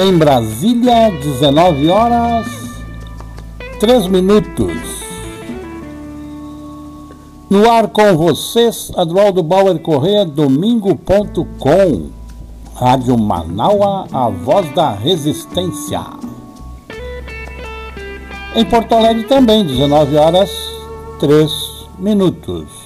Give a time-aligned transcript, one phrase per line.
[0.00, 2.57] Em Brasília, 19 horas
[3.78, 4.72] 3 minutos.
[7.48, 12.10] No ar com vocês, Adroaldo Bauer Correia, domingo.com.
[12.74, 16.00] Rádio Manaua, a voz da resistência.
[18.56, 20.50] Em Porto Alegre também, 19 horas
[21.20, 21.50] 3
[22.00, 22.77] minutos.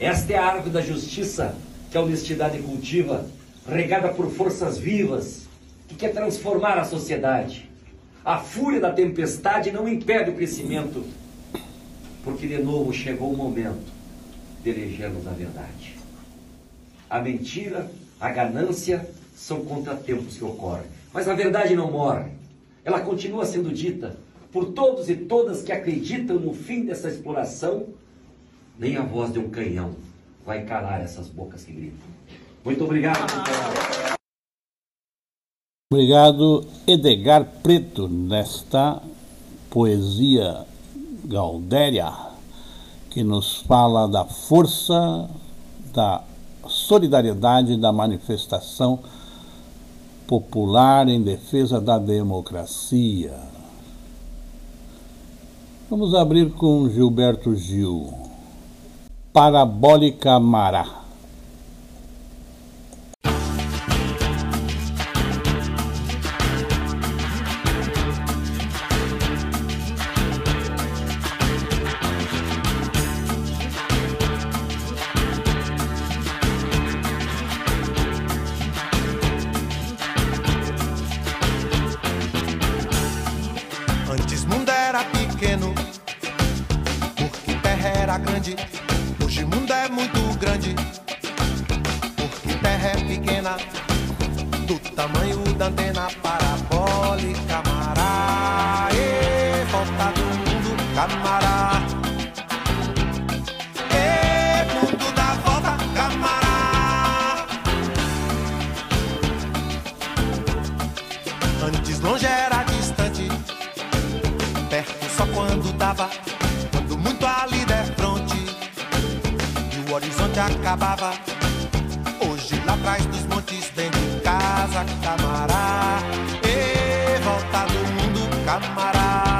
[0.00, 1.54] Esta é a árvore da justiça
[1.90, 3.26] que a honestidade cultiva,
[3.68, 5.46] regada por forças vivas,
[5.88, 7.68] que quer transformar a sociedade.
[8.24, 11.04] A fúria da tempestade não impede o crescimento,
[12.24, 13.94] porque de novo chegou o momento
[14.66, 15.94] de elegermos a verdade.
[17.08, 22.30] A mentira, a ganância são contratempos que ocorrem, mas a verdade não morre.
[22.84, 24.16] Ela continua sendo dita
[24.52, 27.86] por todos e todas que acreditam no fim dessa exploração.
[28.76, 29.94] Nem a voz de um canhão
[30.44, 32.08] vai calar essas bocas que gritam.
[32.64, 33.24] Muito obrigado.
[35.92, 39.00] Obrigado, Edgar Preto, nesta
[39.70, 40.66] poesia
[41.24, 42.25] Galdéria,
[43.16, 45.26] que nos fala da força,
[45.94, 46.22] da
[46.68, 48.98] solidariedade, da manifestação
[50.26, 53.32] popular em defesa da democracia.
[55.88, 58.12] Vamos abrir com Gilberto Gil.
[59.32, 61.05] Parabólica Mará.
[122.20, 125.98] Hoje lá atrás dos montes, vem de casa, camará.
[126.44, 129.35] E volta do mundo, camará.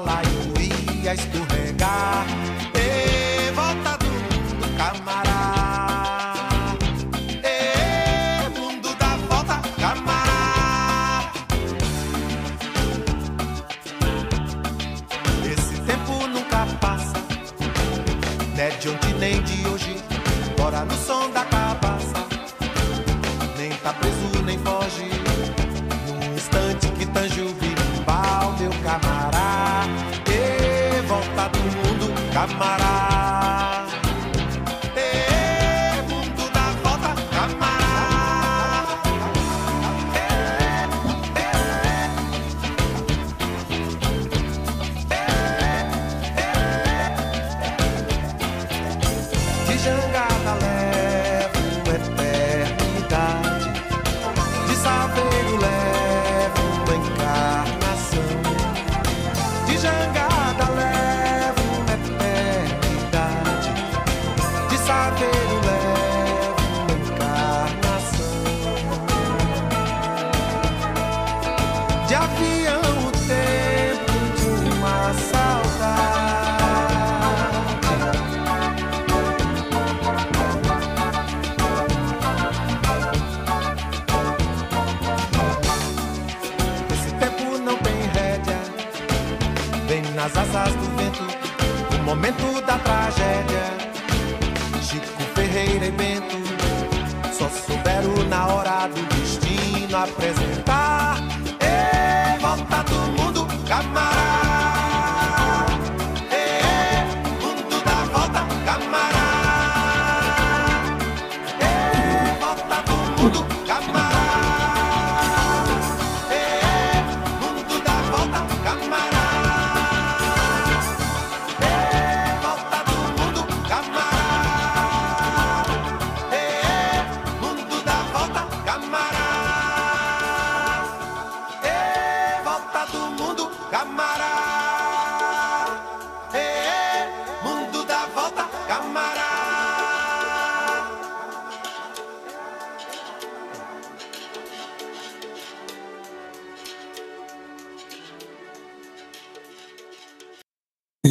[0.00, 0.20] bala
[0.60, 2.26] e ia escorregar.
[2.74, 3.85] E volta
[92.26, 93.62] momento da tragédia.
[94.82, 96.36] Chico Ferreira e Bento
[97.32, 100.55] só souberam na hora do destino apresentar.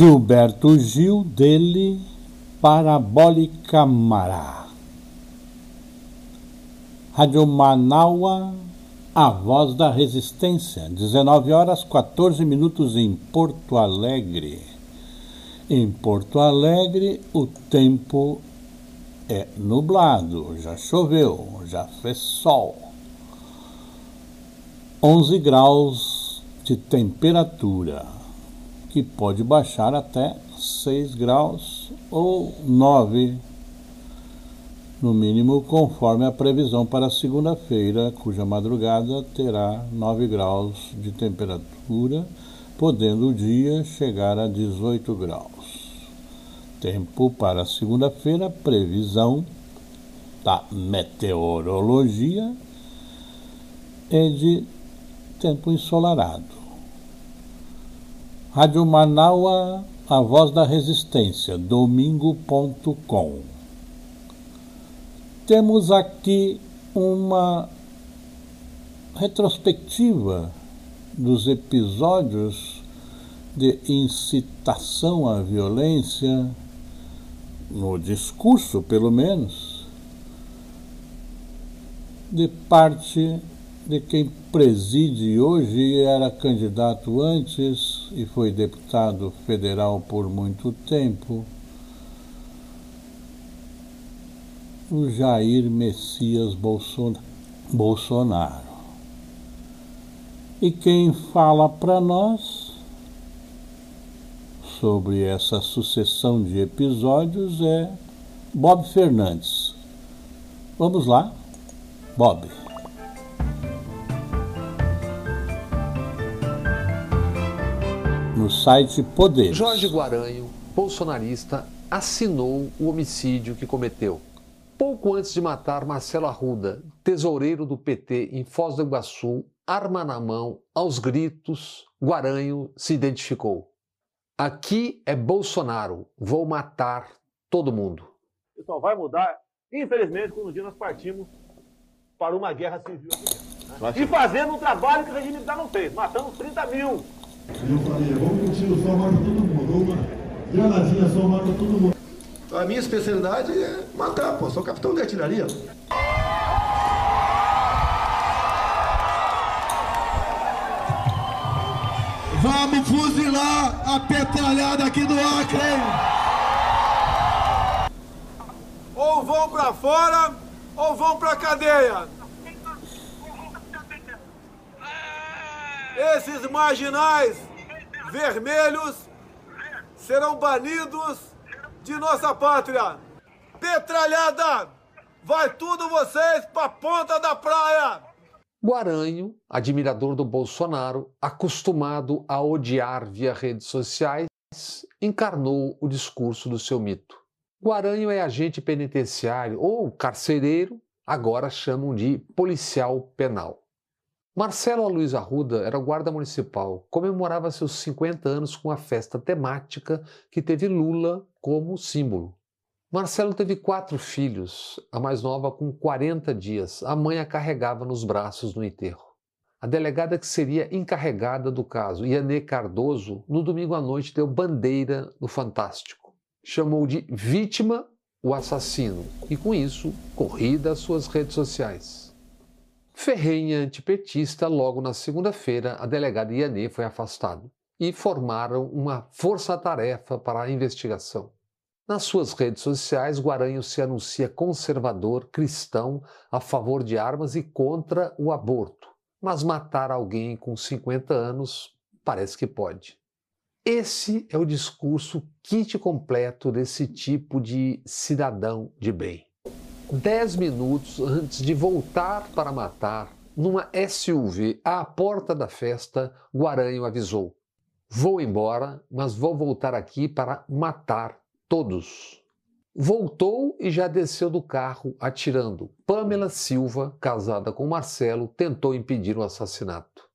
[0.06, 2.00] Gilberto Gil, dele,
[2.62, 4.68] Parabólica Mará.
[7.12, 8.54] Rádio Manaua,
[9.16, 14.62] a voz da resistência, 19 horas 14 minutos em Porto Alegre.
[15.68, 18.40] Em Porto Alegre, o tempo
[19.28, 22.76] é nublado, já choveu, já fez sol.
[25.02, 28.15] 11 graus de temperatura
[28.96, 33.38] que pode baixar até 6 graus ou 9,
[35.02, 42.26] no mínimo, conforme a previsão para segunda-feira, cuja madrugada terá 9 graus de temperatura,
[42.78, 45.92] podendo o dia chegar a 18 graus.
[46.80, 49.46] Tempo para segunda-feira, previsão
[50.42, 52.56] da meteorologia
[54.10, 54.64] é de
[55.42, 56.65] tempo ensolarado
[58.56, 63.40] Rádio Manaua, a voz da resistência, domingo.com.
[65.46, 66.62] Temos aqui
[66.96, 67.68] uma
[69.14, 70.54] retrospectiva
[71.18, 72.82] dos episódios
[73.58, 76.50] de incitação à violência,
[77.70, 79.86] no discurso pelo menos,
[82.32, 83.38] de parte
[83.86, 91.46] de quem preside hoje e era candidato antes e foi deputado federal por muito tempo,
[94.92, 96.56] o Jair Messias
[97.72, 98.66] Bolsonaro.
[100.62, 102.72] E quem fala para nós
[104.80, 107.92] sobre essa sucessão de episódios é
[108.54, 109.74] Bob Fernandes.
[110.78, 111.34] Vamos lá,
[112.18, 112.65] Bob.
[118.46, 119.52] No site Poder.
[119.54, 124.22] Jorge Guaranho, bolsonarista, assinou o homicídio que cometeu.
[124.78, 130.20] Pouco antes de matar Marcelo Arruda, tesoureiro do PT em Foz do Iguaçu, arma na
[130.20, 133.72] mão, aos gritos, Guaranho se identificou.
[134.38, 137.10] Aqui é Bolsonaro, vou matar
[137.50, 138.08] todo mundo.
[138.64, 139.40] Só vai mudar,
[139.74, 141.28] infelizmente, quando um dia nós partimos
[142.20, 143.10] para uma guerra civil
[143.84, 147.04] aqui E fazendo um trabalho que o regime militar não fez, matando 30 mil
[147.48, 149.74] eu falei, vamos com um tiro só, mata todo mundo.
[149.74, 149.98] Uma
[150.52, 151.96] granadinha só, mata todo mundo.
[152.54, 154.50] A minha especialidade é matar, pô.
[154.50, 155.46] Sou capitão de artilharia.
[162.42, 165.60] Vamos fuzilar a petralhada aqui do Acre!
[168.96, 170.32] Ou vão para fora,
[170.78, 172.15] ou vão para cadeia.
[175.98, 177.42] Esses marginais
[178.12, 179.10] vermelhos
[179.96, 181.34] serão banidos
[181.84, 182.98] de nossa pátria.
[183.62, 184.70] Petralhada!
[185.24, 188.04] Vai tudo vocês pra ponta da praia!
[188.62, 194.28] Guaranho, admirador do Bolsonaro, acostumado a odiar via redes sociais,
[195.02, 197.18] encarnou o discurso do seu mito.
[197.64, 203.65] Guaranho é agente penitenciário ou carcereiro, agora chamam de policial penal.
[204.38, 210.42] Marcelo Luiz Arruda era guarda municipal, comemorava seus 50 anos com a festa temática que
[210.42, 212.36] teve Lula como símbolo.
[212.92, 216.84] Marcelo teve quatro filhos, a mais nova com 40 dias.
[216.84, 219.06] A mãe a carregava nos braços no enterro.
[219.62, 225.14] A delegada que seria encarregada do caso, Ianê Cardoso, no domingo à noite deu bandeira
[225.20, 226.14] no Fantástico.
[226.44, 227.88] Chamou de vítima
[228.22, 232.05] o assassino e, com isso, corrida às suas redes sociais.
[232.98, 240.42] Ferrenha antipetista, logo na segunda-feira, a delegada Ianê foi afastado e formaram uma força-tarefa para
[240.42, 241.30] a investigação.
[241.86, 248.16] Nas suas redes sociais, Guaranho se anuncia conservador, cristão, a favor de armas e contra
[248.18, 248.88] o aborto.
[249.22, 252.98] Mas matar alguém com 50 anos parece que pode.
[253.64, 259.25] Esse é o discurso kit completo desse tipo de cidadão de bem.
[259.96, 267.36] Dez minutos antes de voltar para matar, numa SUV à porta da festa, Guaranho avisou:
[267.90, 272.22] Vou embora, mas vou voltar aqui para matar todos.
[272.76, 275.72] Voltou e já desceu do carro atirando.
[275.86, 280.10] Pamela Silva, casada com Marcelo, tentou impedir o assassinato.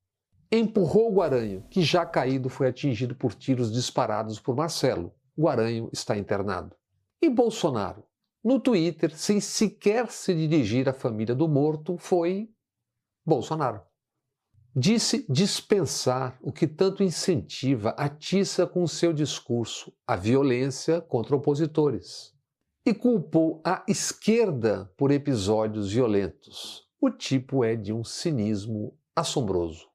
[0.51, 5.11] Empurrou Guaranho, que já caído foi atingido por tiros disparados por Marcelo.
[5.35, 6.75] Guaranho está internado.
[7.19, 8.03] E Bolsonaro?
[8.43, 12.49] No Twitter, sem sequer se dirigir à família do morto, foi
[13.23, 13.81] Bolsonaro.
[14.75, 22.33] Disse dispensar o que tanto incentiva, atiça com seu discurso a violência contra opositores.
[22.83, 26.87] E culpou a esquerda por episódios violentos.
[26.99, 29.87] O tipo é de um cinismo assombroso.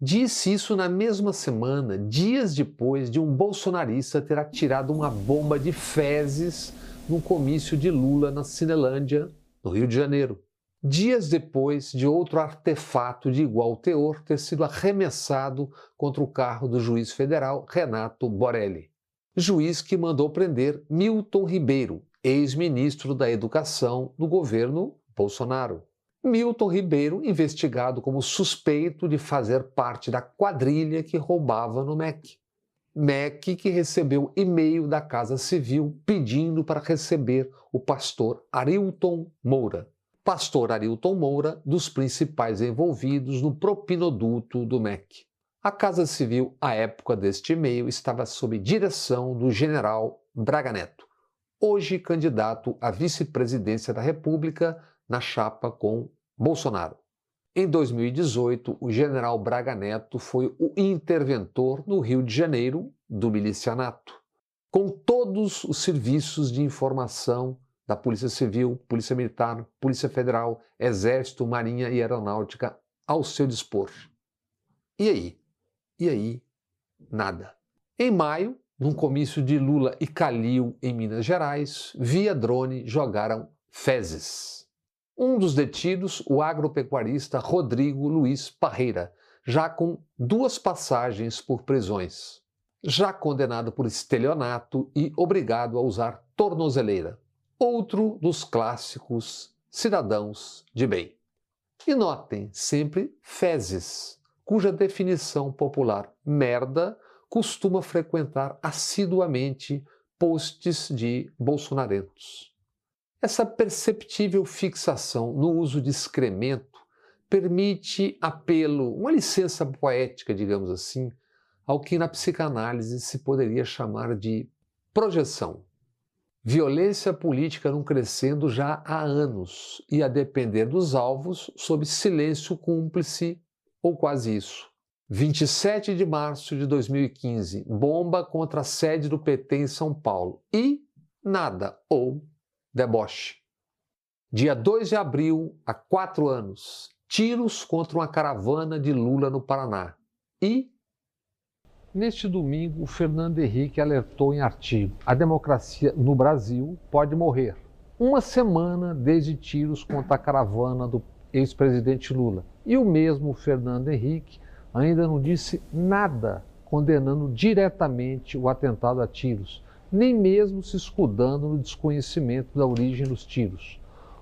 [0.00, 5.70] Disse isso na mesma semana, dias depois de um bolsonarista ter atirado uma bomba de
[5.70, 6.72] fezes
[7.12, 9.30] num comício de Lula na Cinelândia,
[9.62, 10.42] no Rio de Janeiro.
[10.82, 16.80] Dias depois de outro artefato de igual teor ter sido arremessado contra o carro do
[16.80, 18.88] juiz federal Renato Borelli.
[19.36, 25.82] Juiz que mandou prender Milton Ribeiro, ex-ministro da Educação do governo Bolsonaro.
[26.24, 32.38] Milton Ribeiro, investigado como suspeito de fazer parte da quadrilha que roubava no MEC.
[32.94, 39.88] MEC que recebeu e-mail da Casa Civil pedindo para receber o pastor Arilton Moura.
[40.22, 45.24] Pastor Arilton Moura, dos principais envolvidos no propinoduto do MEC.
[45.62, 51.06] A Casa Civil, à época deste e-mail, estava sob direção do general Braga Neto,
[51.58, 54.76] hoje candidato à vice-presidência da República
[55.08, 57.01] na chapa com Bolsonaro.
[57.54, 64.18] Em 2018, o general Braga Neto foi o interventor no Rio de Janeiro do milicianato,
[64.70, 71.90] com todos os serviços de informação da Polícia Civil, Polícia Militar, Polícia Federal, Exército, Marinha
[71.90, 72.74] e Aeronáutica
[73.06, 73.90] ao seu dispor.
[74.98, 75.38] E aí?
[75.98, 76.42] E aí?
[77.10, 77.54] Nada.
[77.98, 84.61] Em maio, num comício de Lula e Calil em Minas Gerais, via drone jogaram fezes.
[85.16, 89.12] Um dos detidos, o agropecuarista Rodrigo Luiz Parreira,
[89.46, 92.40] já com duas passagens por prisões.
[92.82, 97.18] Já condenado por estelionato e obrigado a usar tornozeleira.
[97.58, 101.14] Outro dos clássicos cidadãos de bem.
[101.86, 106.98] E notem sempre fezes, cuja definição popular merda
[107.28, 109.84] costuma frequentar assiduamente
[110.18, 112.51] posts de bolsonarentos.
[113.22, 116.80] Essa perceptível fixação no uso de excremento
[117.30, 121.08] permite apelo, uma licença poética, digamos assim,
[121.64, 124.50] ao que na psicanálise se poderia chamar de
[124.92, 125.64] projeção.
[126.42, 133.40] Violência política não crescendo já há anos e, a depender dos alvos, sob silêncio cúmplice
[133.80, 134.68] ou quase isso.
[135.08, 140.80] 27 de março de 2015, bomba contra a sede do PT em São Paulo e
[141.24, 142.26] nada ou
[142.72, 143.36] deboche.
[144.30, 149.94] Dia 2 de abril, há quatro anos, tiros contra uma caravana de Lula no Paraná.
[150.40, 150.70] E.
[151.94, 157.54] Neste domingo, o Fernando Henrique alertou em artigo: a democracia no Brasil pode morrer.
[157.98, 162.46] Uma semana desde tiros contra a caravana do ex-presidente Lula.
[162.64, 164.40] E o mesmo Fernando Henrique
[164.72, 171.58] ainda não disse nada condenando diretamente o atentado a tiros nem mesmo se escudando no
[171.58, 173.78] desconhecimento da origem dos tiros.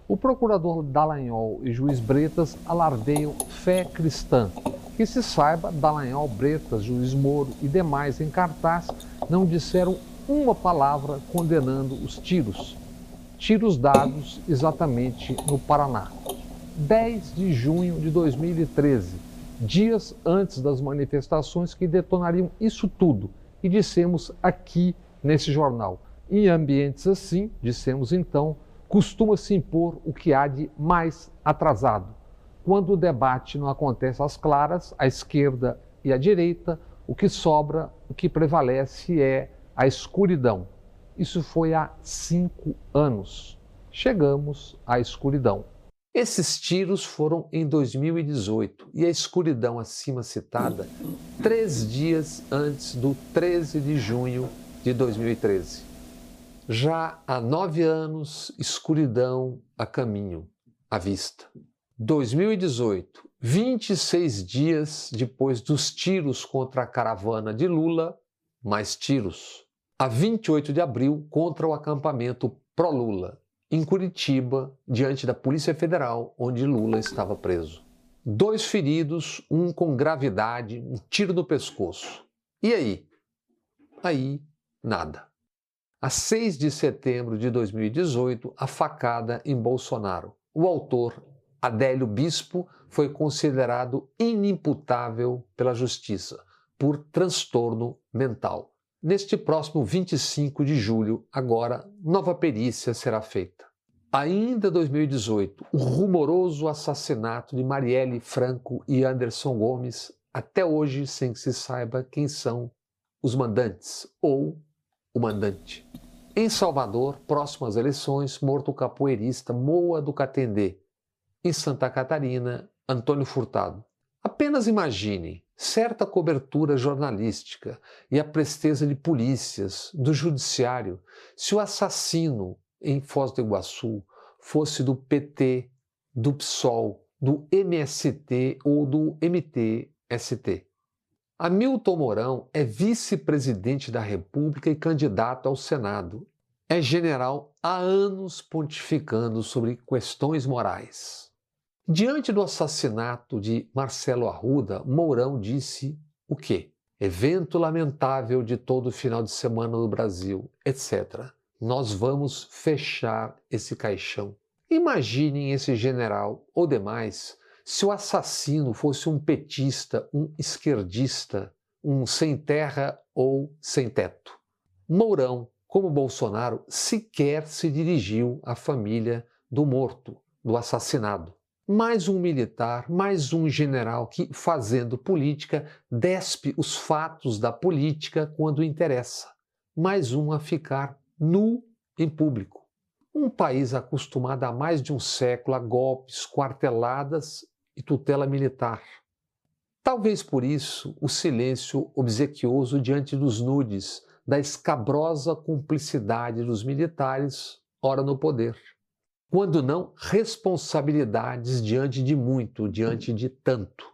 [0.09, 4.51] O procurador Dallagnol e juiz Bretas alardeiam fé cristã.
[4.97, 8.89] Que se saiba, Dallagnol, Bretas, juiz Moro e demais em cartaz
[9.29, 9.97] não disseram
[10.29, 12.77] uma palavra condenando os tiros.
[13.39, 16.11] Tiros dados exatamente no Paraná.
[16.77, 19.17] 10 de junho de 2013,
[19.61, 23.31] dias antes das manifestações que detonariam isso tudo,
[23.63, 26.03] e dissemos aqui nesse jornal.
[26.31, 28.57] Em ambientes assim, dissemos então,
[28.89, 32.15] costuma-se impor o que há de mais atrasado.
[32.65, 37.93] Quando o debate não acontece às claras, à esquerda e à direita, o que sobra,
[38.09, 40.69] o que prevalece é a escuridão.
[41.17, 43.59] Isso foi há cinco anos.
[43.91, 45.65] Chegamos à escuridão.
[46.13, 50.89] Esses tiros foram em 2018 e a escuridão acima citada,
[51.41, 54.49] três dias antes do 13 de junho
[54.83, 55.83] de 2013.
[56.69, 60.49] Já há nove anos, escuridão a caminho,
[60.91, 61.47] à vista.
[61.99, 68.19] 2018, 26 dias depois dos tiros contra a caravana de Lula,
[68.63, 69.67] mais tiros.
[69.99, 73.39] A 28 de abril, contra o acampamento pró-Lula.
[73.73, 77.85] em Curitiba, diante da Polícia Federal, onde Lula estava preso.
[78.25, 82.25] Dois feridos, um com gravidade, um tiro no pescoço.
[82.61, 83.07] E aí?
[84.03, 84.41] Aí,
[84.83, 85.27] nada.
[86.01, 90.35] A 6 de setembro de 2018, a facada em Bolsonaro.
[90.55, 91.23] O autor,
[91.61, 96.43] Adélio Bispo, foi considerado inimputável pela justiça
[96.79, 98.75] por transtorno mental.
[99.03, 103.65] Neste próximo 25 de julho, agora, nova perícia será feita.
[104.13, 111.39] Ainda 2018, o rumoroso assassinato de Marielle Franco e Anderson Gomes, até hoje sem que
[111.39, 112.71] se saiba quem são
[113.23, 114.59] os mandantes ou
[115.13, 115.89] o mandante.
[116.35, 120.79] Em Salvador, próximo às eleições, morto o capoeirista Moa do Catendê.
[121.43, 123.85] Em Santa Catarina, Antônio Furtado.
[124.23, 131.01] Apenas imaginem certa cobertura jornalística e a presteza de polícias, do judiciário,
[131.37, 134.03] se o assassino em Foz do Iguaçu
[134.39, 135.71] fosse do PT,
[136.15, 140.67] do PSOL, do MST ou do MTST.
[141.43, 146.29] Hamilton Mourão é vice-presidente da República e candidato ao Senado.
[146.69, 151.31] É general há anos pontificando sobre questões morais.
[151.89, 155.99] Diante do assassinato de Marcelo Arruda, Mourão disse
[156.29, 156.75] o quê?
[157.01, 161.31] Evento lamentável de todo final de semana no Brasil, etc.
[161.59, 164.37] Nós vamos fechar esse caixão.
[164.69, 167.40] Imaginem esse general ou demais
[167.71, 171.55] se o assassino fosse um petista, um esquerdista,
[171.85, 174.37] um sem terra ou sem teto.
[174.89, 181.33] Mourão, como Bolsonaro, sequer se dirigiu à família do morto, do assassinado.
[181.65, 188.65] Mais um militar, mais um general que, fazendo política, despe os fatos da política quando
[188.65, 189.29] interessa.
[189.77, 191.63] Mais um a ficar nu
[191.97, 192.67] em público.
[193.15, 197.49] Um país acostumado há mais de um século a golpes, quarteladas
[197.81, 198.83] e tutela militar.
[199.83, 208.03] Talvez por isso o silêncio obsequioso diante dos nudes da escabrosa cumplicidade dos militares, ora
[208.03, 208.55] no poder.
[209.31, 213.87] Quando não, responsabilidades diante de muito, diante de tanto.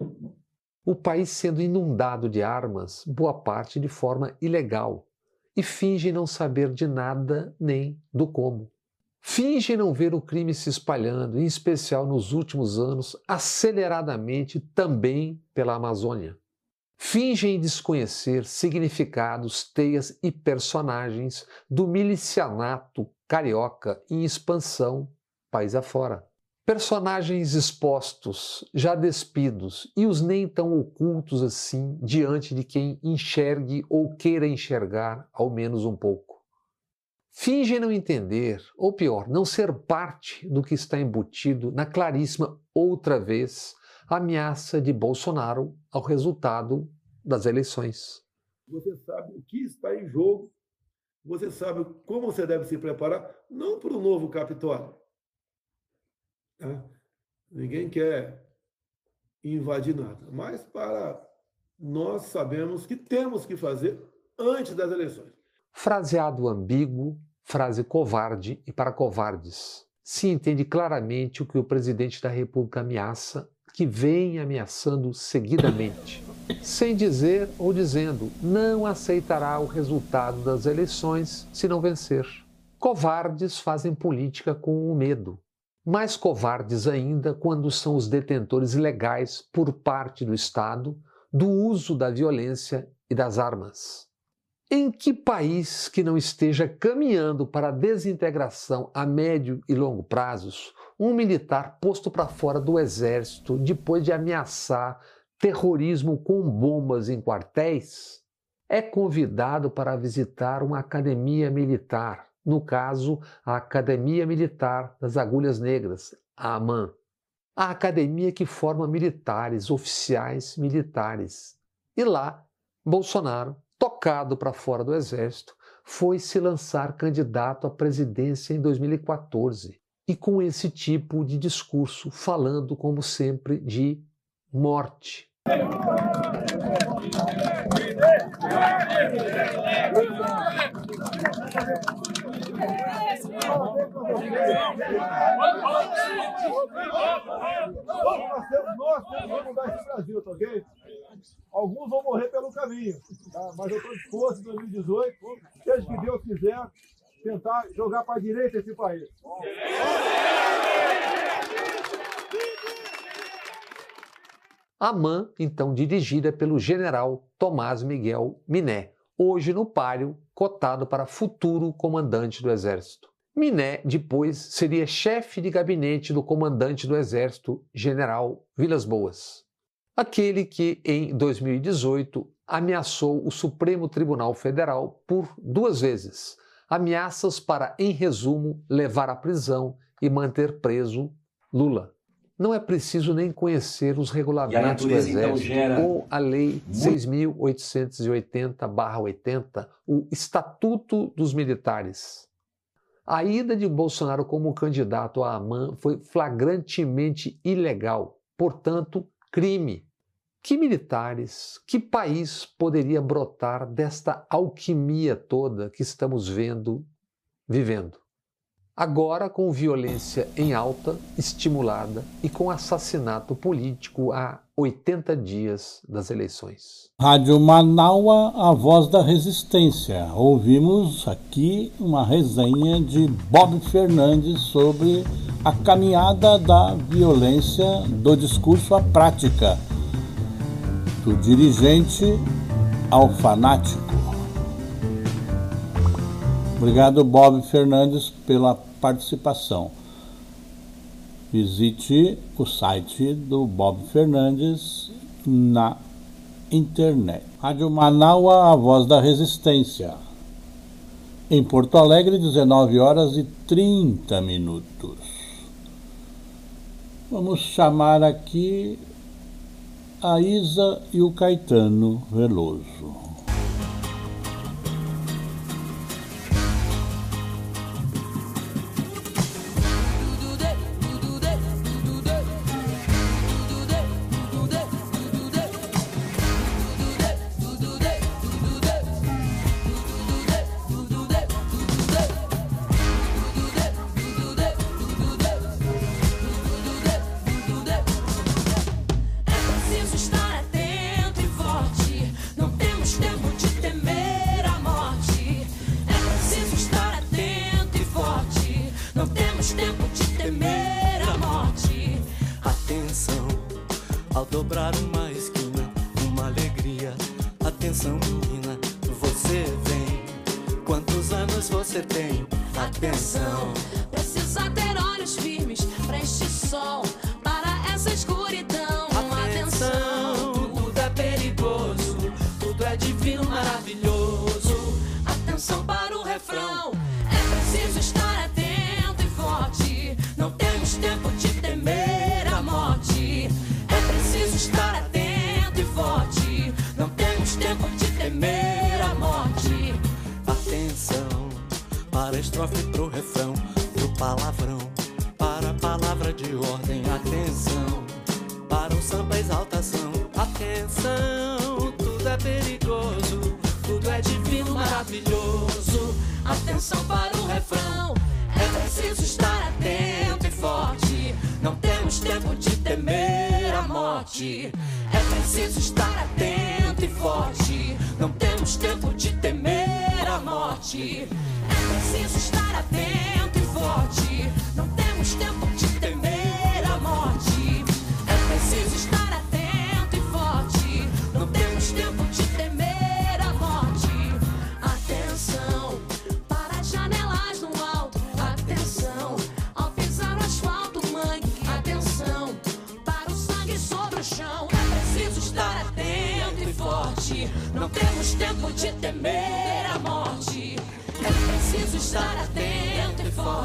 [0.85, 5.07] O país sendo inundado de armas, boa parte de forma ilegal,
[5.57, 8.70] e finge não saber de nada nem do como
[9.29, 15.75] fingem não ver o crime se espalhando, em especial nos últimos anos, aceleradamente também pela
[15.75, 16.39] Amazônia.
[16.97, 25.11] Fingem desconhecer significados, teias e personagens do milicianato carioca em expansão
[25.51, 26.25] país afora.
[26.65, 34.15] Personagens expostos, já despidos, e os nem tão ocultos assim diante de quem enxergue ou
[34.15, 36.36] queira enxergar ao menos um pouco
[37.38, 43.20] fingem não entender, ou pior, não ser parte do que está embutido na claríssima, outra
[43.20, 43.75] vez,
[44.09, 46.90] ameaça de Bolsonaro ao resultado
[47.22, 48.25] das eleições.
[48.66, 50.51] Você sabe o que está em jogo,
[51.22, 54.94] você sabe como você deve se preparar, não para o novo Capitólio.
[56.59, 56.83] Né?
[57.51, 58.44] Ninguém quer
[59.44, 61.22] invadir nada, mas para
[61.79, 64.01] nós sabemos que temos que fazer
[64.38, 65.33] antes das eleições.
[65.70, 69.87] Fraseado ambíguo, frase covarde e para covardes.
[70.02, 76.24] Se entende claramente o que o presidente da República ameaça, que vem ameaçando seguidamente,
[76.61, 82.26] sem dizer ou dizendo não aceitará o resultado das eleições se não vencer.
[82.80, 85.38] Covardes fazem política com o medo.
[85.85, 90.98] Mais covardes ainda quando são os detentores legais, por parte do Estado,
[91.32, 94.09] do uso da violência e das armas.
[94.68, 100.74] Em que país que não esteja caminhando para a desintegração a médio e longo prazos,
[100.98, 105.00] um militar posto para fora do exército depois de ameaçar
[105.38, 108.24] terrorismo com bombas em quartéis
[108.68, 116.12] é convidado para visitar uma academia militar, no caso, a Academia Militar das Agulhas Negras,
[116.37, 116.92] a AMAN,
[117.55, 121.57] a academia que forma militares, oficiais militares.
[121.96, 122.44] E lá,
[122.85, 130.16] Bolsonaro tocado para fora do exército, foi se lançar candidato à presidência em 2014 e
[130.16, 134.03] com esse tipo de discurso, falando, como sempre, de
[134.53, 135.31] morte.
[149.07, 150.64] Que mudar Brasil, ok?
[151.53, 152.95] Alguns vão morrer pelo caminho,
[153.33, 153.53] tá?
[153.57, 155.16] mas eu estou disposto em 2018,
[155.64, 156.59] seja que Deus quiser,
[157.23, 159.09] tentar jogar para a direita esse país.
[164.79, 171.72] A MAN, então dirigida pelo general Tomás Miguel Miné, hoje no páreo, cotado para futuro
[171.72, 173.09] comandante do Exército.
[173.35, 179.44] Miné depois seria chefe de gabinete do comandante do Exército, general Vilas Boas,
[179.96, 186.37] aquele que em 2018 ameaçou o Supremo Tribunal Federal por duas vezes,
[186.68, 191.12] ameaças para, em resumo, levar à prisão e manter preso
[191.52, 191.95] Lula.
[192.38, 199.66] Não é preciso nem conhecer os regulamentos do então, Exército gera ou a Lei 6.880-80,
[199.87, 202.29] o Estatuto dos Militares.
[203.07, 209.88] A ida de Bolsonaro como candidato à AMAN foi flagrantemente ilegal, portanto, crime.
[210.42, 216.85] Que militares, que país poderia brotar desta alquimia toda que estamos vendo,
[217.49, 217.99] vivendo?
[218.79, 226.91] Agora, com violência em alta, estimulada e com assassinato político há 80 dias das eleições.
[227.01, 230.11] Rádio Manaua, a voz da resistência.
[230.15, 235.05] Ouvimos aqui uma resenha de Bob Fernandes sobre
[235.43, 239.59] a caminhada da violência do discurso à prática,
[241.03, 242.05] do dirigente
[242.91, 243.87] ao fanático.
[246.59, 249.71] Obrigado, Bob Fernandes, pela participação.
[251.33, 254.91] Visite o site do Bob Fernandes
[255.27, 255.77] na
[256.51, 257.25] internet.
[257.41, 259.95] Rádio Manaua, a voz da resistência.
[261.31, 264.99] Em Porto Alegre, 19 horas e 30 minutos.
[267.11, 268.79] Vamos chamar aqui
[270.03, 273.06] a Isa e o Caetano Veloso.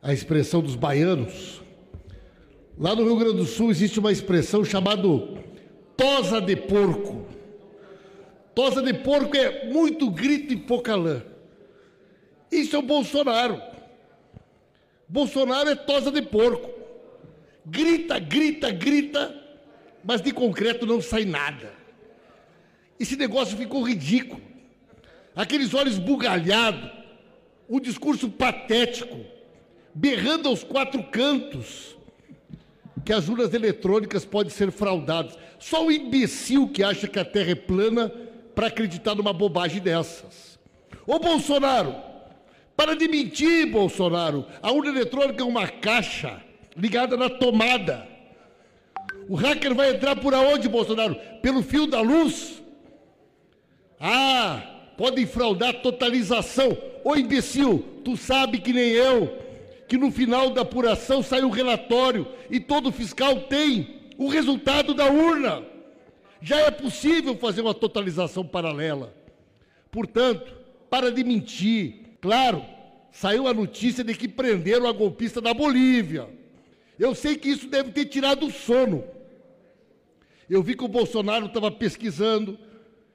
[0.00, 1.60] a expressão dos baianos,
[2.80, 5.06] lá no Rio Grande do Sul existe uma expressão chamada
[5.94, 7.26] tosa de porco.
[8.54, 11.22] Tosa de porco é muito grito e pouca lã.
[12.50, 13.60] Isso é o Bolsonaro.
[15.06, 16.70] Bolsonaro é tosa de porco.
[17.66, 19.36] Grita, grita, grita,
[20.02, 21.74] mas de concreto não sai nada.
[22.98, 24.40] Esse negócio ficou ridículo.
[25.36, 26.90] Aqueles olhos bugalhados,
[27.68, 29.18] o discurso patético,
[29.94, 31.99] berrando aos quatro cantos
[33.04, 35.38] que as urnas eletrônicas podem ser fraudadas.
[35.58, 38.12] Só o imbecil que acha que a Terra é plana
[38.54, 40.58] para acreditar numa bobagem dessas.
[41.06, 41.94] Ô Bolsonaro,
[42.76, 44.46] para de mentir, Bolsonaro.
[44.62, 46.42] A urna eletrônica é uma caixa
[46.76, 48.06] ligada na tomada.
[49.28, 51.14] O hacker vai entrar por aonde, Bolsonaro?
[51.42, 52.62] Pelo fio da luz?
[54.00, 54.62] Ah,
[54.96, 56.76] podem fraudar totalização.
[57.04, 59.38] Ô imbecil, tu sabe que nem eu,
[59.90, 65.10] que no final da apuração sai o relatório e todo fiscal tem o resultado da
[65.10, 65.64] urna.
[66.40, 69.12] Já é possível fazer uma totalização paralela.
[69.90, 70.54] Portanto,
[70.88, 71.94] para de mentir.
[72.20, 72.64] Claro,
[73.10, 76.28] saiu a notícia de que prenderam a golpista da Bolívia.
[76.96, 79.02] Eu sei que isso deve ter tirado o sono.
[80.48, 82.56] Eu vi que o Bolsonaro estava pesquisando,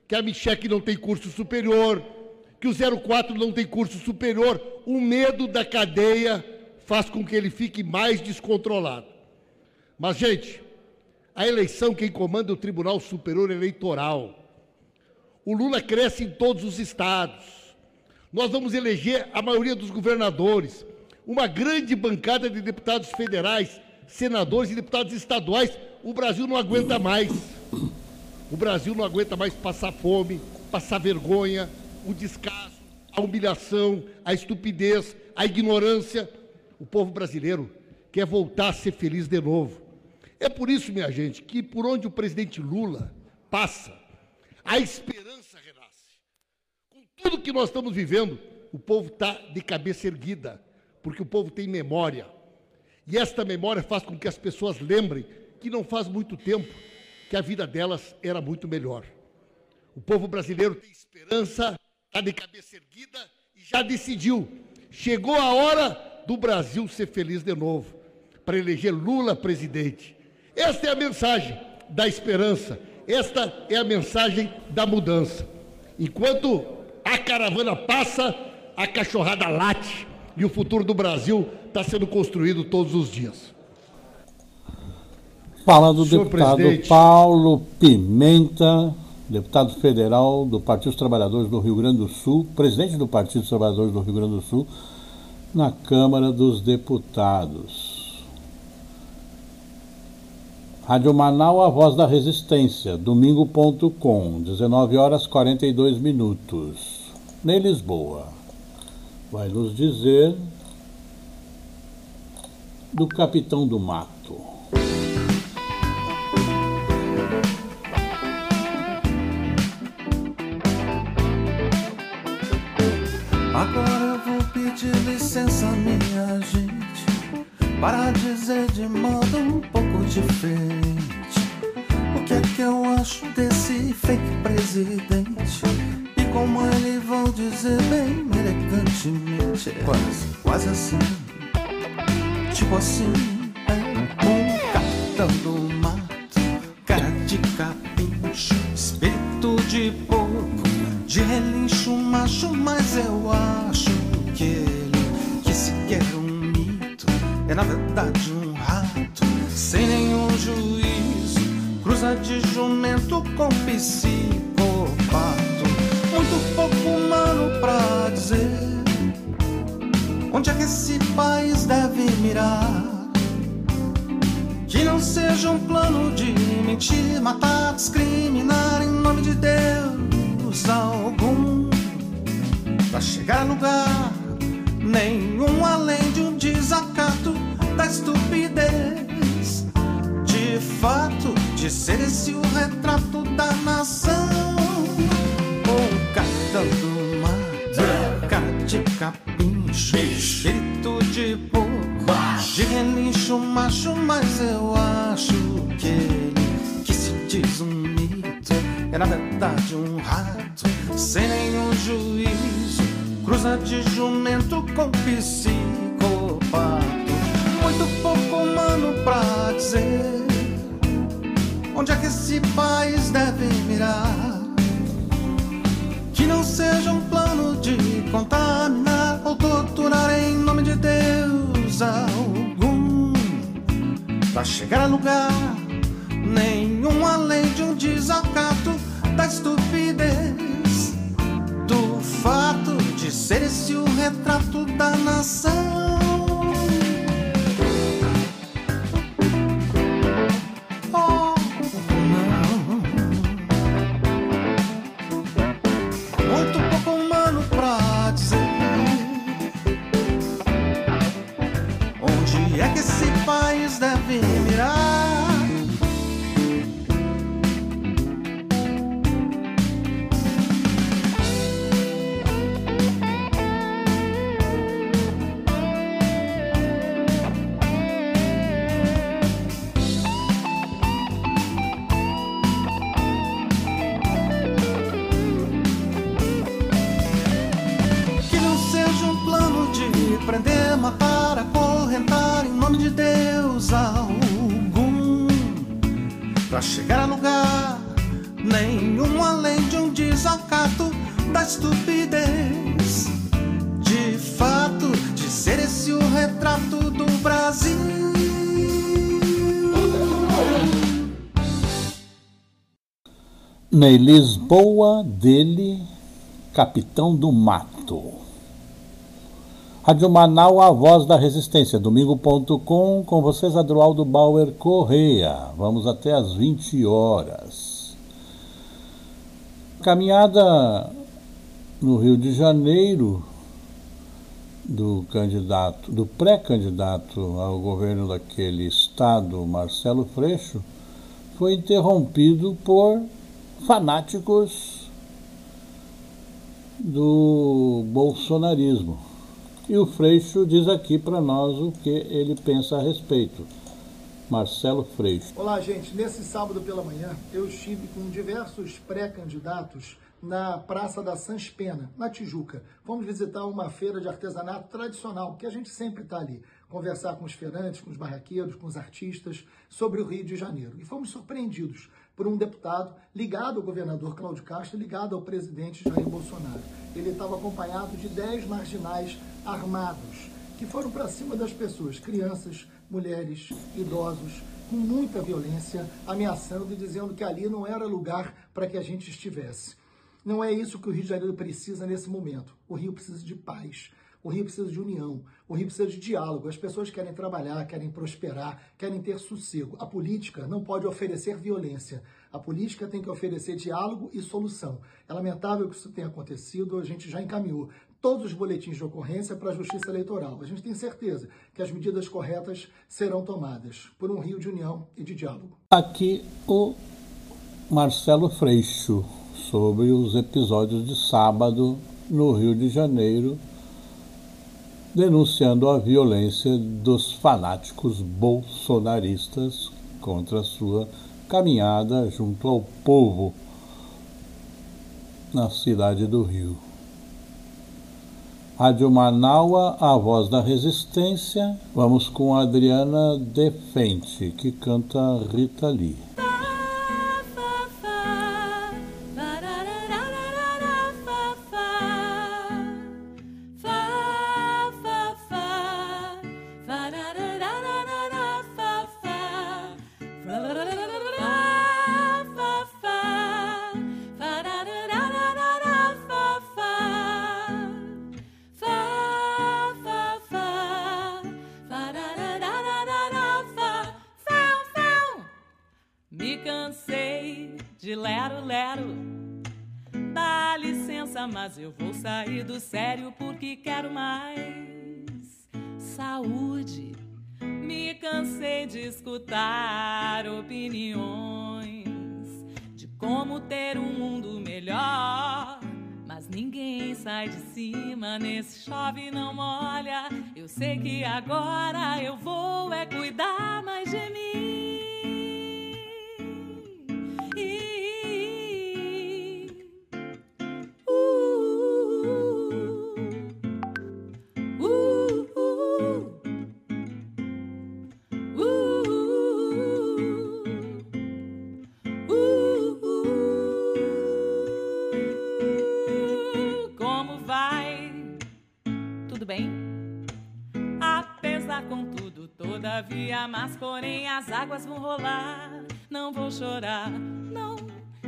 [0.09, 2.03] que a Micheque não tem curso superior,
[2.59, 4.61] que o 04 não tem curso superior.
[4.85, 6.43] O medo da cadeia
[6.85, 9.07] faz com que ele fique mais descontrolado.
[9.97, 10.61] Mas, gente,
[11.33, 14.45] a eleição quem comanda é o Tribunal Superior Eleitoral.
[15.43, 17.75] O Lula cresce em todos os estados.
[18.31, 20.85] Nós vamos eleger a maioria dos governadores,
[21.25, 25.71] uma grande bancada de deputados federais, senadores e deputados estaduais.
[26.03, 27.31] O Brasil não aguenta mais.
[28.51, 30.39] O Brasil não aguenta mais passar fome,
[30.71, 31.69] passar vergonha,
[32.05, 32.75] o descaso,
[33.11, 36.29] a humilhação, a estupidez, a ignorância.
[36.79, 37.71] O povo brasileiro
[38.11, 39.81] quer voltar a ser feliz de novo.
[40.39, 43.13] É por isso, minha gente, que por onde o presidente Lula
[43.49, 43.97] passa,
[44.63, 46.19] a esperança renasce.
[46.89, 48.39] Com tudo que nós estamos vivendo,
[48.71, 50.61] o povo está de cabeça erguida,
[51.01, 52.27] porque o povo tem memória.
[53.07, 55.25] E esta memória faz com que as pessoas lembrem
[55.59, 56.73] que não faz muito tempo
[57.29, 59.05] que a vida delas era muito melhor.
[59.95, 63.19] O povo brasileiro tem esperança, está de cabeça erguida
[63.55, 64.47] e já decidiu.
[64.91, 67.85] Chegou a hora do Brasil ser feliz de novo,
[68.45, 70.15] para eleger Lula presidente.
[70.55, 71.57] Esta é a mensagem
[71.89, 75.47] da esperança, esta é a mensagem da mudança.
[75.99, 76.63] Enquanto
[77.03, 78.35] a caravana passa,
[78.75, 83.53] a cachorrada late e o futuro do Brasil está sendo construído todos os dias.
[85.65, 86.87] Fala do Senhor deputado presidente.
[86.87, 88.93] Paulo Pimenta,
[89.27, 93.49] deputado federal do Partido dos Trabalhadores do Rio Grande do Sul, presidente do Partido dos
[93.49, 94.67] Trabalhadores do Rio Grande do Sul,
[95.55, 98.25] na Câmara dos Deputados.
[100.85, 107.05] Rádio Manaus, a voz da resistência, domingo.com, 19 horas 42 minutos,
[107.45, 108.27] em Lisboa.
[109.31, 110.35] Vai nos dizer
[112.91, 114.14] do Capitão do Mato.
[127.85, 131.39] Para dizer de modo um pouco diferente
[132.17, 135.61] o que é que eu acho desse fake presidente.
[136.17, 140.97] E como ele vou dizer bem elegantemente, é quase, quase assim,
[142.55, 143.13] tipo assim,
[143.67, 146.41] é um capitão do mato,
[146.87, 150.63] cara de capincho, espírito de porco
[151.05, 153.74] de relincho macho, mas eu acho
[157.47, 161.39] é na verdade um rato, sem nenhum juízo,
[161.83, 164.95] cruza de jumento com psicopato,
[166.11, 168.49] muito pouco humano pra dizer
[170.33, 172.83] onde é que esse país deve mirar.
[174.67, 176.33] Que não seja um plano de
[176.65, 181.69] mentir, matar, discriminar em nome de Deus algum
[182.91, 184.11] para chegar a lugar
[184.85, 187.34] nenhum além de um desacato
[190.85, 194.29] fato, de ser esse o retrato da nação.
[195.67, 201.71] Um capitão do cara de capincho, espírito de porco,
[202.53, 205.33] de relincho macho, mas eu acho
[205.79, 206.33] que ele
[206.83, 208.53] que se diz um mito
[208.91, 212.83] é na verdade um rato sem nenhum juízo.
[213.25, 216.85] Cruza de jumento com psicopato.
[217.63, 220.24] Muito pouco humano pra dizer
[221.75, 224.41] onde é que esse país deve mirar.
[226.13, 227.75] Que não seja um plano de
[228.09, 233.13] contaminar ou torturar em nome de Deus algum.
[234.31, 235.31] Pra chegar a lugar
[236.25, 238.71] nenhum além de um desacato
[239.15, 240.93] da estupidez
[241.67, 245.74] do fato de ser esse o retrato da nação.
[296.55, 297.81] Pra chegar a lugar
[298.41, 300.89] nenhum além de um desacato
[301.33, 303.07] da estupidez.
[303.81, 307.77] De fato, de ser esse o retrato do Brasil.
[313.69, 315.83] Ney Lisboa, dele,
[316.53, 318.24] Capitão do Mato.
[319.85, 325.49] Rádio Manaus, a voz da resistência, domingo.com, com vocês, Adroaldo Bauer Correia.
[325.55, 327.95] Vamos até às 20 horas.
[329.83, 330.89] Caminhada
[331.79, 333.23] no Rio de Janeiro
[334.63, 340.63] do candidato, do pré-candidato ao governo daquele estado, Marcelo Freixo,
[341.37, 343.03] foi interrompido por
[343.67, 344.89] fanáticos
[346.79, 349.04] do bolsonarismo.
[349.67, 353.47] E o Freixo diz aqui para nós o que ele pensa a respeito.
[354.29, 355.33] Marcelo Freixo.
[355.35, 355.95] Olá, gente.
[355.95, 362.11] Nesse sábado pela manhã, eu estive com diversos pré-candidatos na Praça da Sans Pena, na
[362.11, 362.61] Tijuca.
[362.83, 367.25] Fomos visitar uma feira de artesanato tradicional, que a gente sempre está ali, conversar com
[367.25, 370.79] os feirantes, com os barraqueiros, com os artistas sobre o Rio de Janeiro.
[370.79, 376.07] E fomos surpreendidos por um deputado ligado ao governador Cláudio Castro, ligado ao presidente Jair
[376.07, 376.61] Bolsonaro.
[376.95, 383.49] Ele estava acompanhado de 10 marginais armados, que foram para cima das pessoas, crianças, mulheres,
[383.75, 388.81] idosos, com muita violência, ameaçando e dizendo que ali não era lugar para que a
[388.81, 389.75] gente estivesse.
[390.23, 392.55] Não é isso que o Rio de Janeiro precisa nesse momento.
[392.67, 393.91] O Rio precisa de paz.
[394.25, 396.47] O Rio precisa de união, o Rio precisa de diálogo.
[396.47, 399.77] As pessoas querem trabalhar, querem prosperar, querem ter sossego.
[399.79, 402.01] A política não pode oferecer violência.
[402.33, 404.79] A política tem que oferecer diálogo e solução.
[405.07, 407.69] É lamentável que isso tenha acontecido, a gente já encaminhou
[408.01, 410.39] todos os boletins de ocorrência para a Justiça Eleitoral.
[410.41, 414.87] A gente tem certeza que as medidas corretas serão tomadas por um Rio de união
[414.97, 415.55] e de diálogo.
[415.69, 416.73] Aqui o
[417.69, 419.05] Marcelo Freixo
[419.51, 421.77] sobre os episódios de sábado
[422.09, 423.37] no Rio de Janeiro
[424.95, 429.69] denunciando a violência dos fanáticos bolsonaristas
[429.99, 430.87] contra sua
[431.27, 433.33] caminhada junto ao povo
[435.33, 436.57] na cidade do Rio.
[438.57, 441.59] Rádio Manaua, a voz da resistência.
[441.75, 444.97] Vamos com Adriana Defente, que canta
[445.29, 445.97] Rita Lee.
[489.25, 491.75] Escutar opiniões
[492.75, 495.59] de como ter um mundo melhor.
[496.07, 500.09] Mas ninguém sai de cima nesse chove não molha.
[500.35, 504.54] Eu sei que agora eu vou é cuidar mais de mim.
[533.55, 535.63] Porém as águas vão rolar.
[535.89, 537.55] Não vou chorar, não,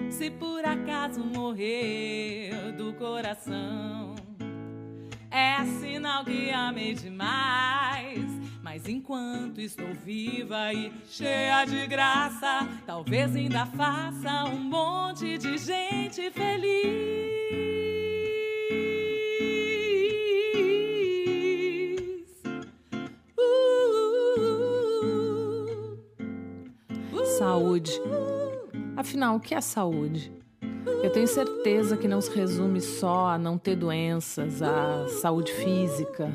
[0.09, 4.15] se por acaso morrer do coração.
[5.29, 8.25] É sinal que amei demais.
[8.63, 16.29] Mas enquanto estou viva e cheia de graça, talvez ainda faça um monte de gente
[16.31, 17.16] feliz.
[27.77, 28.01] Saúde.
[28.95, 30.31] Afinal, o que é saúde?
[31.03, 36.31] Eu tenho certeza que não se resume só a não ter doenças, a saúde física.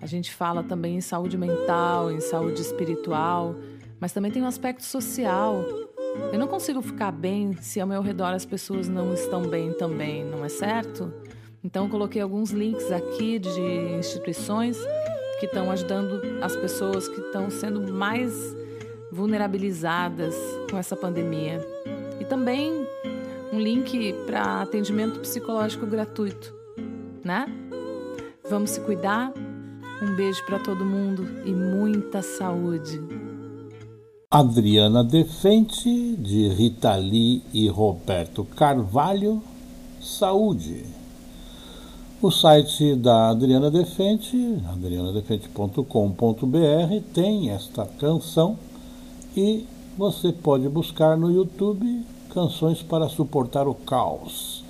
[0.00, 3.54] A gente fala também em saúde mental, em saúde espiritual,
[4.00, 5.62] mas também tem um aspecto social.
[6.32, 10.24] Eu não consigo ficar bem se ao meu redor as pessoas não estão bem também,
[10.24, 11.12] não é certo?
[11.62, 13.60] Então coloquei alguns links aqui de
[13.98, 14.78] instituições
[15.38, 18.32] que estão ajudando as pessoas que estão sendo mais
[19.12, 20.34] vulnerabilizadas
[20.70, 21.60] com essa pandemia.
[22.20, 22.72] E também
[23.52, 26.54] um link para atendimento psicológico gratuito,
[27.24, 27.46] né?
[28.48, 29.32] Vamos se cuidar?
[30.02, 33.00] Um beijo para todo mundo e muita saúde.
[34.30, 39.42] Adriana Defente, de Rita Lee e Roberto Carvalho,
[40.00, 40.84] Saúde.
[42.20, 44.36] O site da Adriana Defente,
[44.70, 48.58] adrianadefente.com.br, tem esta canção
[49.36, 49.66] e
[49.96, 54.62] você pode buscar no YouTube Canções para Suportar o Caos,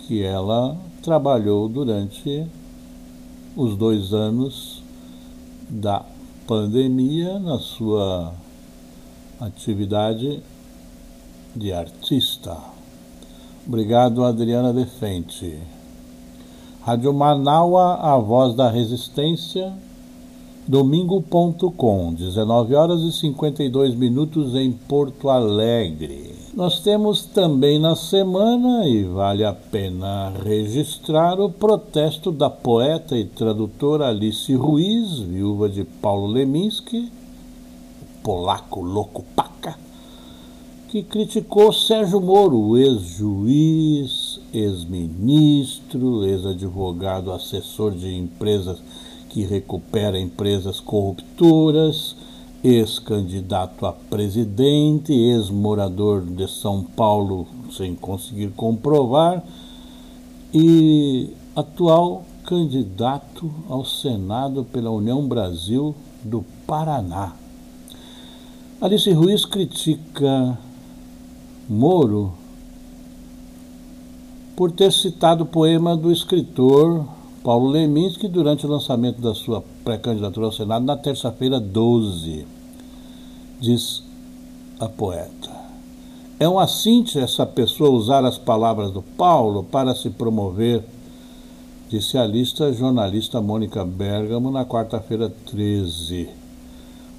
[0.00, 2.46] que ela trabalhou durante
[3.56, 4.82] os dois anos
[5.68, 6.04] da
[6.46, 8.32] pandemia na sua
[9.40, 10.42] atividade
[11.56, 12.56] de artista.
[13.66, 15.58] Obrigado, Adriana Defente.
[16.82, 19.74] Rádio Manaua, a voz da resistência
[20.66, 26.34] domingo.com, 19 horas e 52 minutos em Porto Alegre.
[26.54, 33.24] Nós temos também na semana, e vale a pena registrar, o protesto da poeta e
[33.24, 37.12] tradutora Alice Ruiz, viúva de Paulo Leminski,
[38.22, 39.76] polaco louco paca,
[40.88, 48.78] que criticou Sérgio Moro, ex-juiz, ex-ministro, ex-advogado, assessor de empresas
[49.34, 52.14] que recupera empresas corruptoras,
[52.62, 59.42] ex-candidato a presidente, ex-morador de São Paulo sem conseguir comprovar
[60.54, 67.32] e atual candidato ao Senado pela União Brasil do Paraná.
[68.80, 70.56] Alice Ruiz critica
[71.68, 72.34] Moro
[74.54, 77.04] por ter citado o poema do escritor
[77.44, 82.46] Paulo Leminski durante o lançamento da sua pré-candidatura ao Senado na terça-feira 12.
[83.60, 84.02] Diz
[84.80, 85.50] a poeta.
[86.40, 90.82] É um assinte essa pessoa usar as palavras do Paulo para se promover,
[91.90, 96.30] disse a lista jornalista Mônica Bergamo na quarta-feira 13.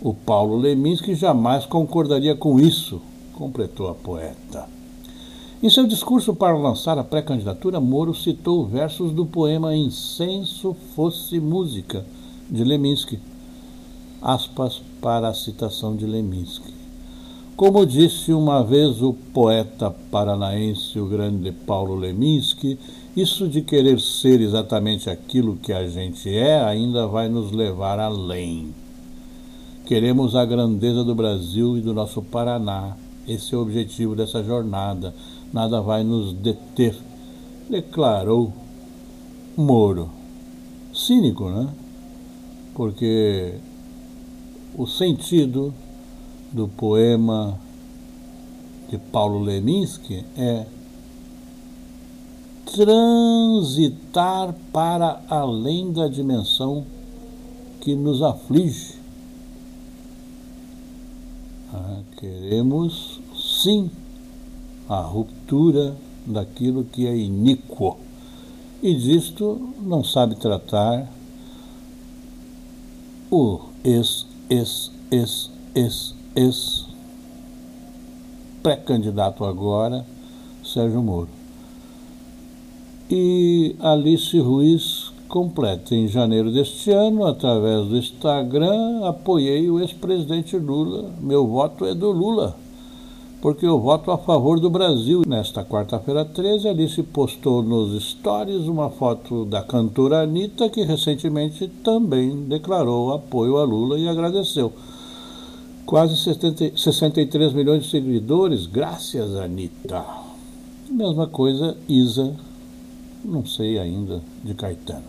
[0.01, 2.99] O Paulo Leminski jamais concordaria com isso,
[3.35, 4.67] completou a poeta.
[5.63, 12.05] Em seu discurso para lançar a pré-candidatura, Moro citou versos do poema Incenso Fosse Música,
[12.51, 13.19] de Leminski.
[14.21, 16.73] Aspas para a citação de Leminski.
[17.55, 22.77] Como disse uma vez o poeta paranaense, o grande Paulo Leminski,
[23.15, 28.75] isso de querer ser exatamente aquilo que a gente é ainda vai nos levar além.
[29.85, 32.97] Queremos a grandeza do Brasil e do nosso Paraná.
[33.25, 35.13] Esse é o objetivo dessa jornada
[35.55, 36.93] nada vai nos deter,
[37.69, 38.51] declarou
[39.55, 40.09] Moro.
[40.93, 41.73] Cínico, né?
[42.73, 43.55] Porque
[44.77, 45.73] o sentido
[46.51, 47.57] do poema
[48.89, 50.65] de Paulo Leminski é
[52.65, 56.85] transitar para além da dimensão
[57.79, 58.95] que nos aflige.
[61.73, 63.89] Ah, queremos sim
[64.87, 67.97] a ruptura daquilo que é iníquo.
[68.81, 71.09] E disto não sabe tratar
[73.31, 76.85] o ex, ex, ex, ex, ex
[78.61, 80.05] pré-candidato agora,
[80.63, 81.29] Sérgio Moro.
[83.09, 85.93] E Alice Ruiz completa.
[85.93, 91.11] Em janeiro deste ano, através do Instagram, apoiei o ex-presidente Lula.
[91.21, 92.64] Meu voto é do Lula
[93.45, 95.21] porque eu voto a favor do Brasil.
[95.27, 102.35] Nesta quarta-feira 13, Alice postou nos stories uma foto da cantora Anitta, que recentemente também
[102.45, 104.73] declarou apoio a Lula e agradeceu.
[105.85, 110.03] Quase 70, 63 milhões de seguidores, graças, Anitta.
[110.89, 112.35] Mesma coisa, Isa,
[113.23, 115.05] não sei ainda, de Caetano.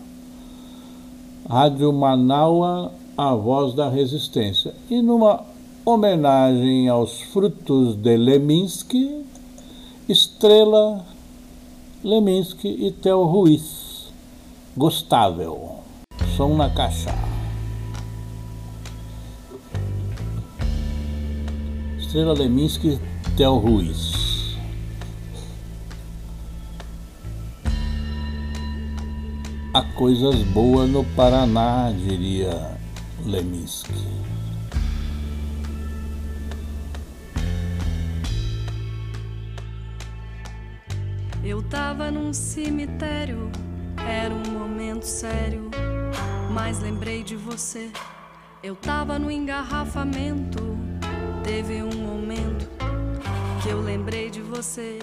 [1.49, 4.75] Rádio Manaua, a voz da resistência.
[4.91, 5.43] E numa
[5.89, 9.23] homenagem aos frutos de Leminski,
[10.09, 11.05] Estrela,
[12.03, 14.11] Leminski e Theo Ruiz.
[14.75, 15.79] Gostável.
[16.35, 17.15] Som na caixa.
[21.97, 22.99] Estrela Leminski,
[23.37, 24.57] Theo Ruiz.
[29.73, 32.77] Há coisas boas no Paraná, diria
[33.25, 34.36] Leminski.
[41.47, 43.49] Eu tava num cemitério,
[44.05, 45.71] era um momento sério,
[46.51, 47.89] mas lembrei de você.
[48.61, 50.77] Eu tava no engarrafamento,
[51.45, 52.67] teve um momento
[53.63, 54.99] que eu lembrei de você.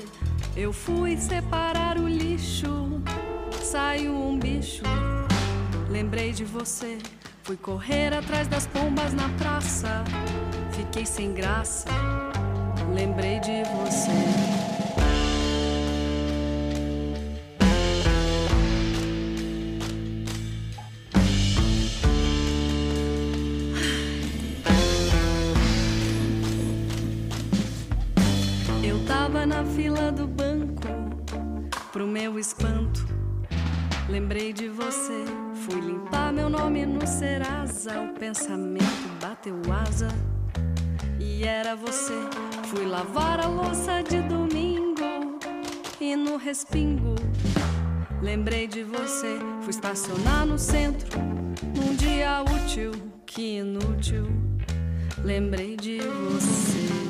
[0.54, 3.00] Eu fui separar o lixo,
[3.62, 4.82] saiu um bicho,
[5.88, 6.98] lembrei de você.
[7.42, 10.04] Fui correr atrás das pombas na praça,
[10.72, 11.88] fiquei sem graça,
[12.94, 14.63] lembrei de você.
[32.24, 33.06] Meu espanto,
[34.08, 35.24] lembrei de você.
[35.66, 40.08] Fui limpar meu nome no Serasa, o pensamento bateu asa
[41.20, 42.14] e era você.
[42.68, 45.38] Fui lavar a louça de domingo
[46.00, 47.14] e no respingo
[48.22, 49.38] lembrei de você.
[49.60, 51.20] Fui estacionar no centro
[51.76, 52.92] num dia útil,
[53.26, 54.28] que inútil.
[55.22, 57.03] Lembrei de você.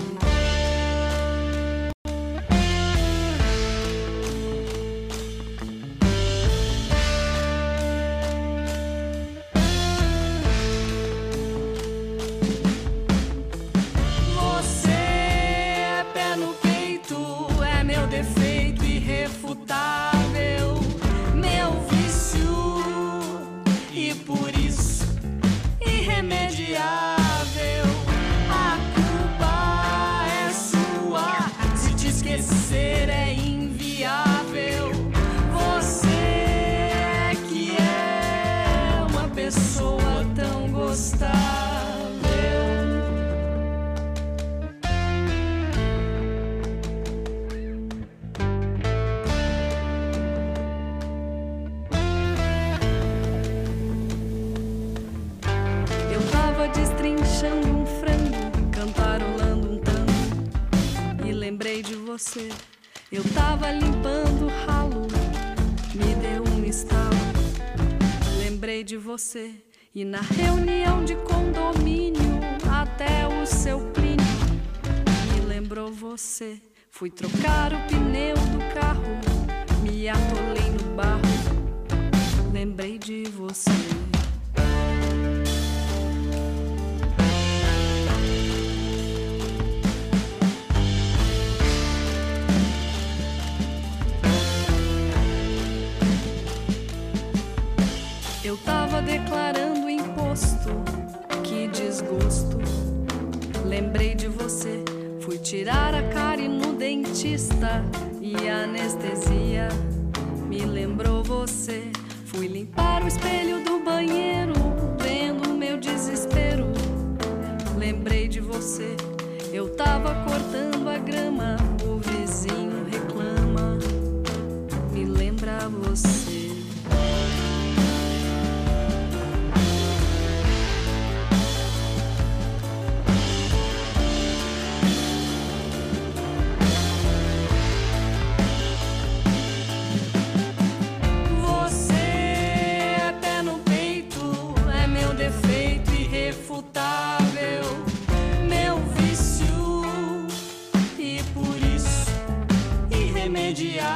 [69.94, 72.40] E na reunião de condomínio,
[72.70, 74.24] até o seu Plínio
[75.32, 76.60] me lembrou você.
[76.90, 79.02] Fui trocar o pneu do carro,
[79.82, 82.52] me atolei no barro.
[82.52, 83.83] Lembrei de você.
[98.44, 100.68] Eu tava declarando imposto,
[101.42, 102.58] que desgosto.
[103.64, 104.84] Lembrei de você,
[105.18, 107.82] fui tirar a cárie no dentista
[108.20, 109.68] e a anestesia
[110.46, 111.90] me lembrou você.
[112.26, 114.52] Fui limpar o espelho do banheiro,
[114.98, 116.66] vendo o meu desespero.
[117.78, 118.94] Lembrei de você,
[119.54, 123.78] eu tava cortando a grama, o vizinho reclama.
[124.92, 126.43] Me lembra você.
[153.54, 153.93] dia.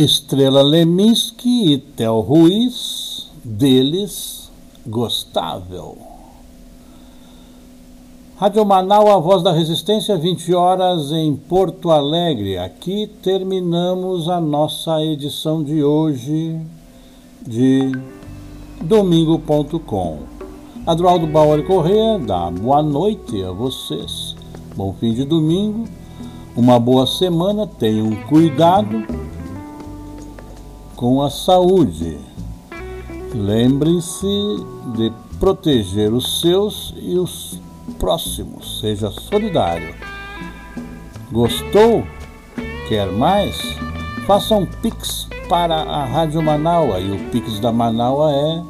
[0.00, 4.50] Estrela Leminski e Tel Ruiz, deles,
[4.86, 5.98] gostável.
[8.34, 12.56] Rádio Manaus, a voz da resistência, 20 horas em Porto Alegre.
[12.56, 16.58] Aqui terminamos a nossa edição de hoje
[17.46, 17.92] de
[18.80, 20.20] domingo.com.
[20.86, 24.34] Adroaldo Bauer Corrêa dá boa noite a vocês.
[24.74, 25.84] Bom fim de domingo,
[26.56, 29.19] uma boa semana, tenham cuidado
[31.00, 32.18] com a saúde.
[33.34, 34.26] Lembre-se
[34.94, 37.58] de proteger os seus e os
[37.98, 39.94] próximos, seja solidário.
[41.32, 42.04] Gostou?
[42.86, 43.56] Quer mais?
[44.26, 48.62] Faça um Pix para a Rádio Manaua e o Pix da Manaua é